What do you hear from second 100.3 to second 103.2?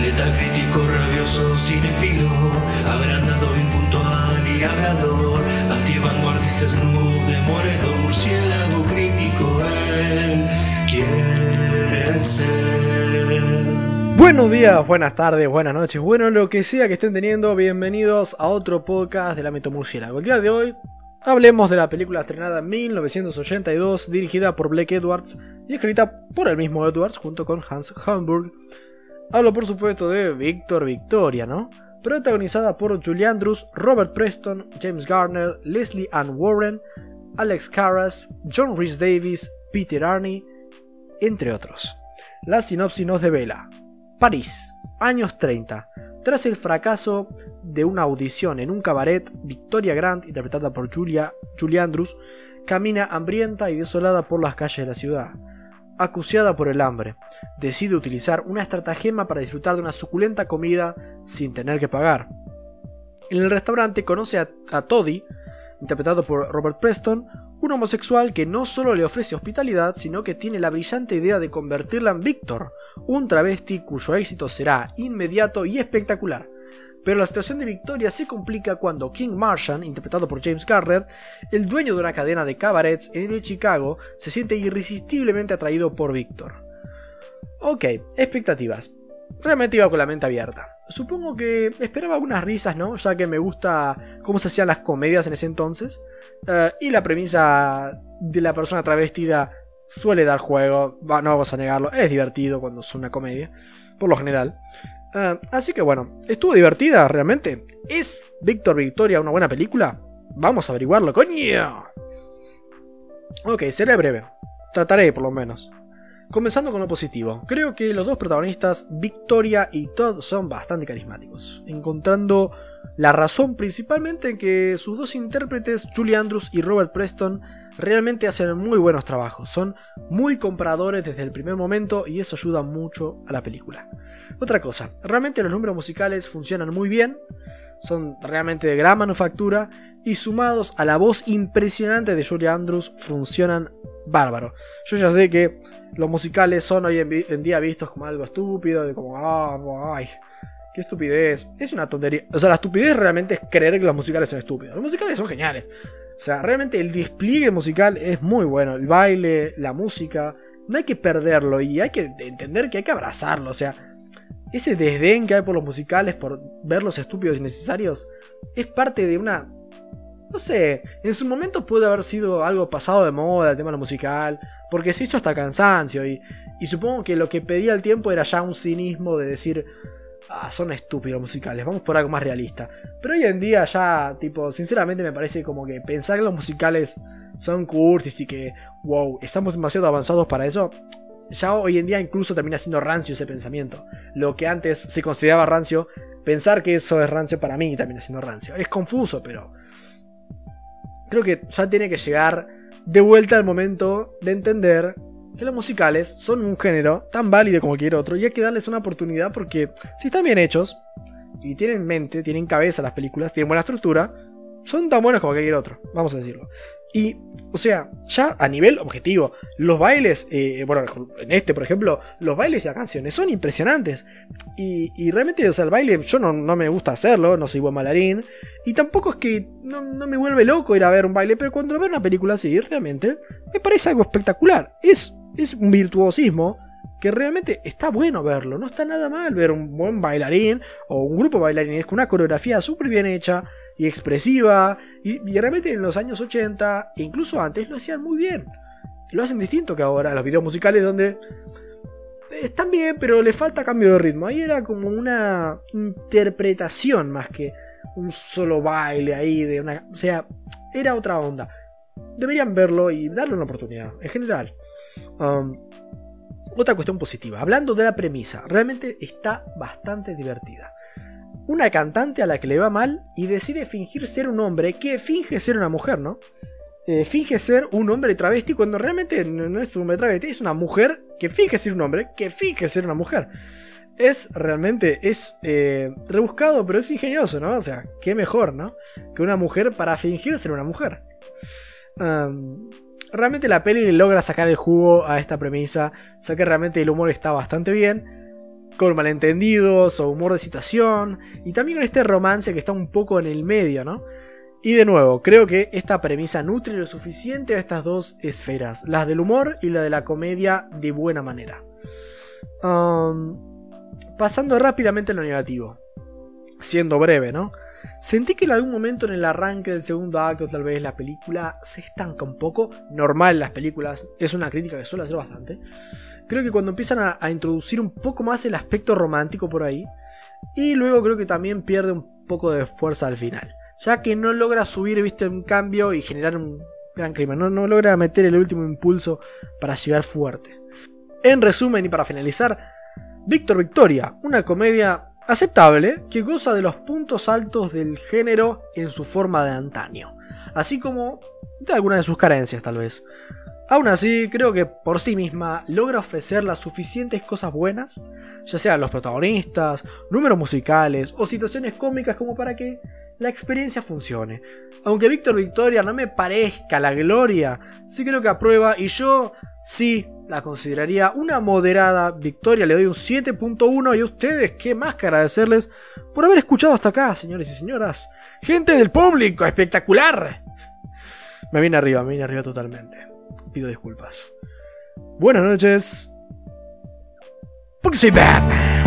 juego. no vamos a negarlo. Es divertido cuando es una